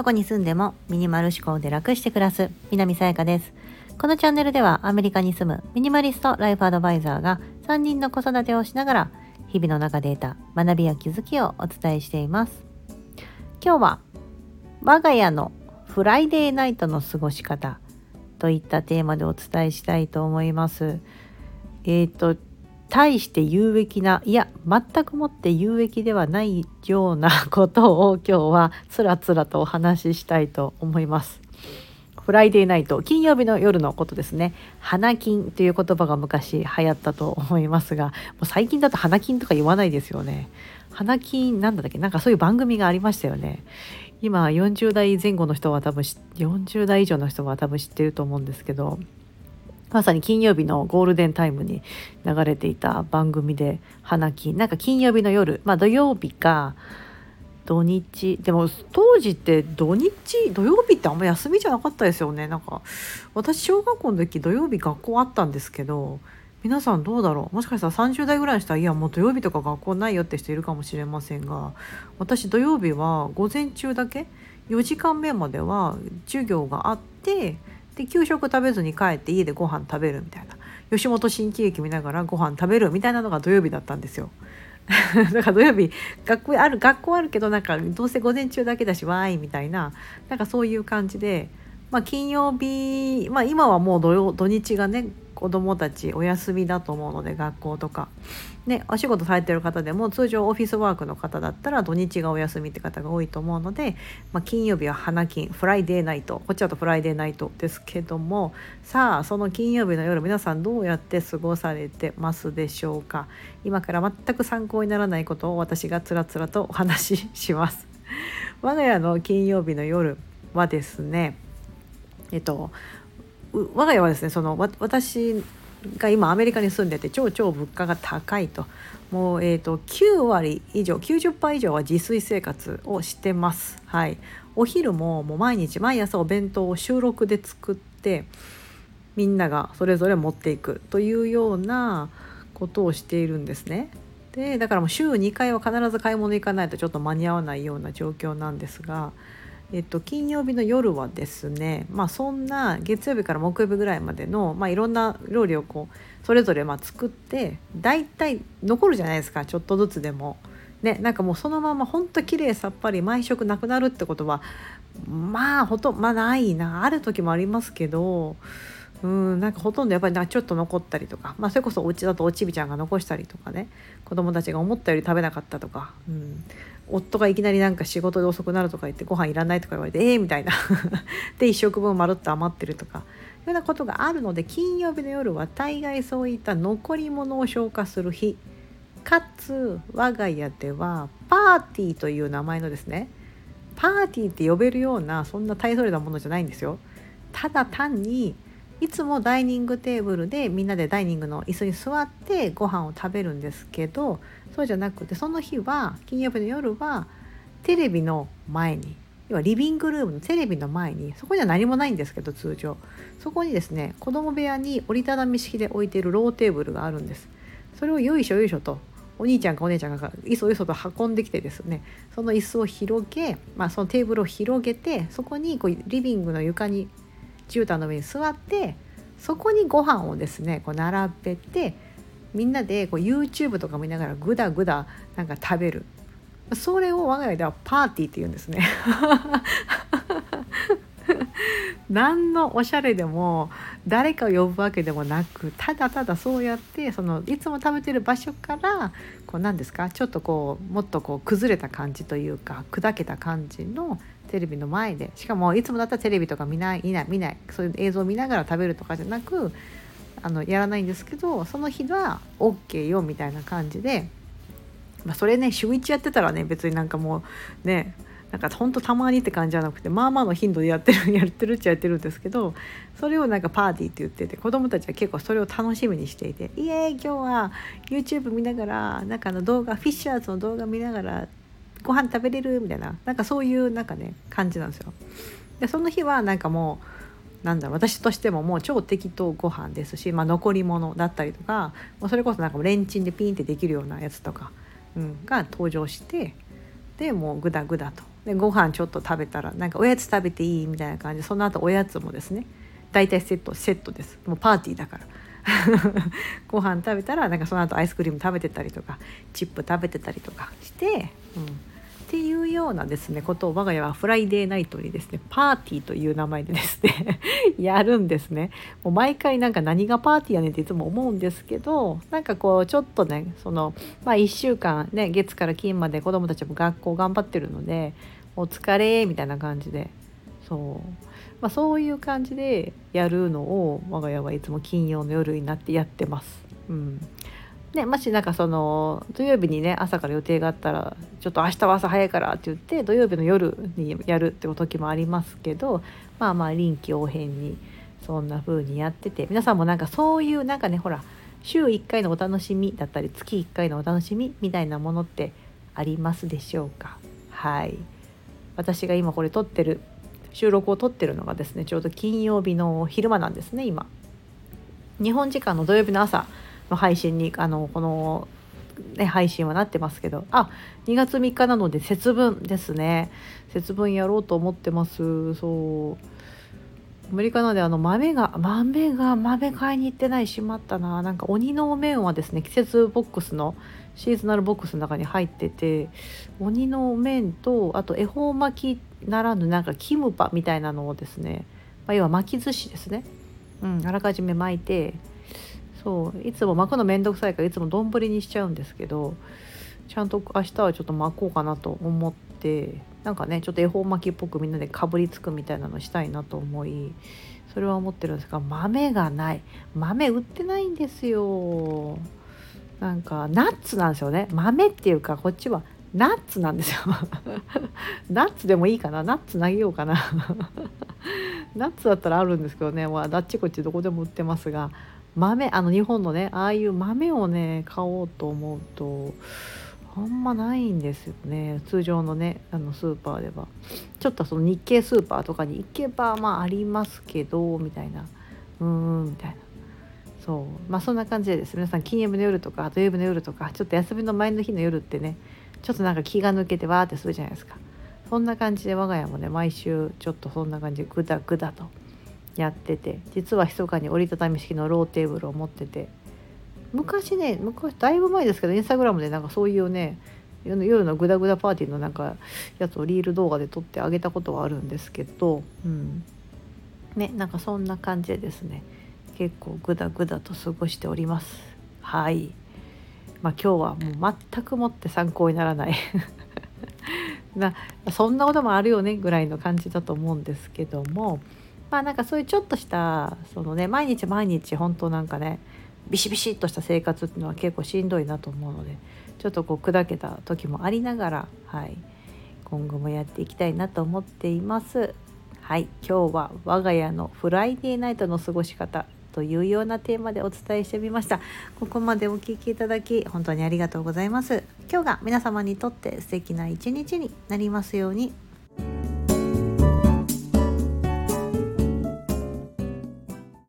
[0.00, 3.52] どこに住んでもミニマル思考で楽して暮らす南さやかです。
[3.98, 7.38] このチャンネルではアメリカに住むミニマリストライフアドバイザーが
[7.68, 9.10] 3人の子育てをしながら
[9.48, 12.64] 日々の中で得た学びや気づきをお伝えしています。
[13.62, 13.98] 今日は
[14.82, 15.52] 我が家の
[15.86, 17.78] フライデーナイトの過ごし方
[18.38, 20.98] といったテーマでお伝えしたいと思います。
[21.84, 22.36] えっ、ー、と
[22.90, 31.40] 対して有益ないや全くもって有益ではないようなことを今日はつらつらとお話ししたいと思います。
[32.20, 34.54] フライデーナイト金曜日の夜のことですね。
[34.78, 40.48] 花金という言葉が昔流行ったと思いますがもう最近だと花金とか言わないですよね。
[40.92, 41.98] 花金なんだっけ？
[41.98, 43.64] なんかそういう番組がありましたよね。
[44.22, 48.98] 今40代前後の人は多分40代以上の人は多分知ってると思うんですけど
[49.90, 51.82] まさに金曜日のゴールデンタイムに
[52.24, 54.56] 流れていた番組で花金。
[54.56, 56.74] なんか金曜日の夜まあ土曜日か
[57.66, 58.38] 土日。
[58.42, 60.12] でも当時って土日
[60.52, 62.48] 土曜日ってあんま休みじゃなかったですよね。
[62.48, 62.82] なんか
[63.34, 66.18] 私小学校の時土曜日学校あったんですけど
[66.62, 67.54] 皆さんどうだろう？
[67.56, 71.72] もしかしたら30代ぐらいの人はいやもう土曜日とか学校ないよって人いるかもしれませんが
[72.18, 74.26] 私土曜日は午前中だけ
[74.68, 75.96] ？4時間目までは
[76.26, 77.56] 授業があって
[78.00, 80.56] で給食食べずに帰って家でご飯食べるみたいな
[80.90, 84.30] 吉本新喜劇見ながらご飯食べるみたいなのが土曜日だったんですよ。
[85.32, 85.92] だから土曜日
[86.24, 89.92] 学校ある学校あるけどなんかどうせ午前中だけだしわーいみたいな
[90.28, 91.48] なんかそういう感じで、
[91.92, 95.06] まあ、金曜日、まあ、今はもう土土日がね
[95.40, 98.08] 子どもたちお休みだと思うので学校とか、
[98.66, 103.96] ね、お仕事されてる方でも通常オフィスワークの方だったら土日がお休みって方が多いと思うので、
[104.32, 108.52] まあ、金曜日は花金フライデーナイトこっちだとフライデーナイトですけども
[108.82, 113.26] さあその金曜日の夜皆さんどうやって過ごされてますでしょうか？
[113.64, 117.88] 今から全く参考にならないことを私がつらつらとお話しします。
[118.62, 120.18] 我が家の金曜日の夜
[120.52, 121.36] はですね
[122.30, 122.70] えっと
[123.52, 125.42] 我が家はですねその私
[125.96, 128.66] が今アメリカに住んでて超超物価が高いと
[129.10, 133.82] もう、えーと、9割以上90%以上は自炊生活をしてます。
[133.86, 134.18] はい、
[134.54, 138.24] お昼ももう毎日毎朝お弁当を収録で作って
[139.16, 142.08] みんながそれぞれ持っていくというような
[142.54, 143.90] ことをしているんですね。
[144.32, 149.10] でだからもう週2回は必ず買い物行かないとちょっと間に合わないような状況なんですが
[149.72, 160.36] えっと、金曜日の夜はですね、まあ、そんな月曜日から木曜日ぐらいまでの、まあ、いろんな料理をこうそれぞれまあ作って大体残るじゃないですかちょっとずつでも。
[160.82, 164.40] ね、なんかもうそのままほんと綺麗さっぱり毎食なくなるってことは
[165.06, 168.34] まあほとんどまあないなある時もありますけど
[169.02, 173.68] うんなんかほとんどやっぱりちょっと残ったりとか、まあ、それこそお家だとおちびちゃんが残したりとかね
[174.04, 176.44] 子供たちが思ったより食べなかったとか、うん、
[176.92, 180.52] 夫がいきなりなんか仕事で遅くなるとか言ってご飯いらないとか言われてええー、みたいな
[181.38, 183.06] で1食分まるっと余ってるとかいうよ
[183.48, 188.36] うなことがあるので金曜日の夜は大概そういった残り物を消化する日
[189.04, 193.08] かつ我が家ではパーティーという名前のですね
[193.76, 196.78] パーティーって呼べるようなそんな大それたものじゃないんですよ。
[197.32, 198.34] ただ単に
[198.80, 204.20] いつもダイニングテーブルでみんなでダイニングの椅子に座ってご飯を食べるんですけど
[204.56, 207.06] そうじゃなくてその日は金曜日の夜は
[207.62, 208.96] テレビの前に
[209.28, 212.76] 要はリビングルームのテレビの前にそこには何もないんですけど通常。
[213.20, 217.28] そこにですね子供部屋に折りたたみ式で置いているローテーブルがあるんです。
[217.78, 218.78] それをよいしょよいしょと
[219.20, 221.82] お兄ちゃんかお姉ちゃんがいそいそと運んできてですね
[222.14, 226.88] その椅子を広げ、まあ、そのテーブルを広げてそこにこうリビングの床に
[227.50, 228.76] 絨毯の上に座って
[229.18, 231.74] そこにご飯をですねこう並べて
[232.32, 235.84] みんなでこう YouTube とか見ながらグダグダなんか食べる。
[236.52, 238.66] それを我が家ではパーティーって言うんですね。
[241.88, 243.50] 何のおしゃれでも
[243.86, 248.92] 誰かを呼ぶわけでもなくただただそうやってそのいつも食べてる場所から
[249.26, 255.10] こう何ですかちょっとこうもっとこう崩れた感じというか砕けた感じのテレビの前で。
[255.16, 259.52] しかもいつもだったらテレビとか見ない見ない見ないそういう映像を見ながら食べるとかじゃなく
[260.22, 264.08] あのやらないんですけどその日は OK よみたいな感じで、
[265.04, 267.24] まあ、それね週1やってたらね別になんかも
[267.64, 267.94] うね
[268.30, 272.54] なんかほんとたまにって感じじゃなくてまあまあの頻度でやってるやってるっちゃやってるんですけど
[272.98, 277.52] それをなんかパーティーって言ってて子供たちは結構それを楽しみにしていて「イエーイ今日は
[277.90, 281.28] YouTube 見ながらなんかの動画フィッシャーズの動画見ながら
[281.82, 284.92] ご飯食べれるみたいななんかそういうなんかね感じなんですよ。
[285.58, 286.78] でその日はなんかも
[287.42, 294.50] うなんだ私としてももう超適当ご飯ですし、まあ、残り物だったりとかもうそれこそなんかレンチンでピンってできるようなやつとか
[294.96, 296.34] うん、が登場して
[296.98, 301.22] でもうグダグダとでご飯ちょっと食べたらなんかおやつ食べていいみたいな感じ。
[301.22, 302.46] でその後おやつもですね
[302.92, 304.18] 大体セットセットです。
[304.26, 305.04] もうパーティーだから。
[306.48, 308.98] ご飯食べたらなんかその後アイスクリーム食べてたりとか
[309.32, 311.60] チップ食べてたりとかして、うん、
[312.10, 317.20] っていうようなですねことを我が家はフライデーナイトにですねパーティーという名前でですね
[317.56, 318.50] やるんですね。
[318.82, 323.74] もう毎回なんか何がパーティーやねんっていつも思うんですけどなんかこうちょっとねその
[324.04, 327.92] まあ1週間ね月から金まで子どもたちも学校頑張ってるので
[328.34, 329.88] お疲れみたいな感じで
[330.48, 331.04] そう。
[331.40, 336.44] まあ、そういう感じでやるのを我が家はいつも金曜の夜になってやってます。
[336.68, 337.00] うん。
[337.74, 345.80] ね、もしなんかその土曜日にね朝から予定があったらちょっと明日は朝早いからって言って土曜日の夜にやるって時もありますけど
[346.18, 347.56] まあまあ臨機応変に
[348.04, 351.04] そんな風にやってて皆さんもなんかそういうなんかねほら
[351.44, 355.32] 週1回のお楽しみだったり月1回のお楽しみみたいなものって
[355.76, 356.98] ありますでしょうか？
[357.30, 357.78] はい。
[358.56, 359.80] 私が今これ撮ってる
[360.32, 363.86] 収録を撮ってるのがですねちょうど金曜日の昼間なんですね今。
[365.00, 366.26] 日本時間の土曜日の朝
[366.70, 368.28] の配信にあのこの、
[368.96, 370.24] ね、配信はなってますけど。
[370.30, 370.50] あ
[370.86, 373.10] 2月3日なので節分ですね。
[373.52, 375.34] 節分やろうと思ってます。
[375.34, 376.04] そう。
[377.12, 381.02] アメリカなのであの豆が豆が豆買いに行ってないしまったな。
[381.02, 383.56] なんか鬼のお面はですね季節ボックスの
[383.96, 385.88] シーズナルボックスの中に入ってて
[386.38, 391.44] 鬼のお面とあと恵方巻きならぬなんかキムパみたいなのをですね、
[391.86, 393.04] まあ、要は巻き寿司ですね、
[393.62, 394.94] うん、あらかじめ巻いて
[395.82, 396.28] そう。
[396.28, 399.14] いつも巻くの面倒くさいからいつも丼にしちゃうんですけど
[399.88, 402.74] ちゃんと明日はちょっと巻こうかなと思って
[403.04, 406.92] なんかねちょっと恵方巻きっぽくみんなでかぶりつくみたいなのしたいなと思い
[407.52, 409.40] それは思ってるんですが豆がない。
[409.74, 411.98] 豆売ってないんですよ。
[412.78, 414.28] なんかナッツなんですよね。
[414.32, 415.62] 豆っていうかこっちは
[415.92, 416.78] ナッツなんですよ。
[418.08, 419.02] ナッツでもいいかな。
[419.02, 419.96] ナッツ投げようかな。
[421.56, 424.70] ナッツだったらあるんですけどね、まあ、あっちこっちどこでも売ってますが
[425.16, 429.14] 豆あの日本のねああいう豆をね買おうと思うと
[429.96, 431.60] あんまないんですよね。
[431.66, 433.48] 通常のねあのスーパーでは。
[433.98, 438.06] ちょっとその日系スーパーとかに行けばまあありますけどみたいな。
[438.60, 439.36] うーんみたいな。
[440.24, 440.72] そう。
[440.72, 445.16] まあそんな感じでです皆さん金曜日の夜とか土曜日の夜とかちょっと休みの前の日の夜ってね
[445.60, 447.56] ちょっとなんか気が抜けてわーってするじゃないですか。
[448.08, 451.64] そんな感じで我が家もね毎週ちょっとそんな感じでグダグダと
[452.40, 455.88] やってて実は密かに折りたたみ式のローテーブルを持ってて。
[456.72, 459.98] 昔ね昔だいぶ前ですけどインスタグラムでなんかそういうね
[460.44, 462.16] 夜のグダグダパーティーのなんか
[462.58, 466.04] やつをリール動画で撮ってあげたことはあるんですけどうん。
[466.96, 468.62] ねなんかそんな感じでですね
[469.18, 471.42] 結構グダグダと過ごしております。
[471.82, 472.32] はい。
[473.20, 475.74] まあ今日はもう全くもって参考にならない。
[477.36, 477.54] な
[477.92, 481.20] そんなこともあるよねぐらいの感じだと思うんですけども。
[481.70, 485.38] まあなんかそういうちょっとしたそのね毎日毎日本当なんかね
[485.88, 488.76] ビシビシッとした生活っていうのは結構しんどいなと思うので
[489.18, 491.76] ちょっとこう砕けた時もありながら、はい、
[492.44, 494.94] 今後もやっていきたいなと思っています。
[495.42, 501.20] はい、今日は我が家のフライデーナイトの過ごし方というようなテーマでお伝えしてみました。
[501.58, 504.44] ここまでお聴きいただき本当にありがとうございます。
[504.70, 508.12] 今日が皆様にとって素敵な一日になりますように。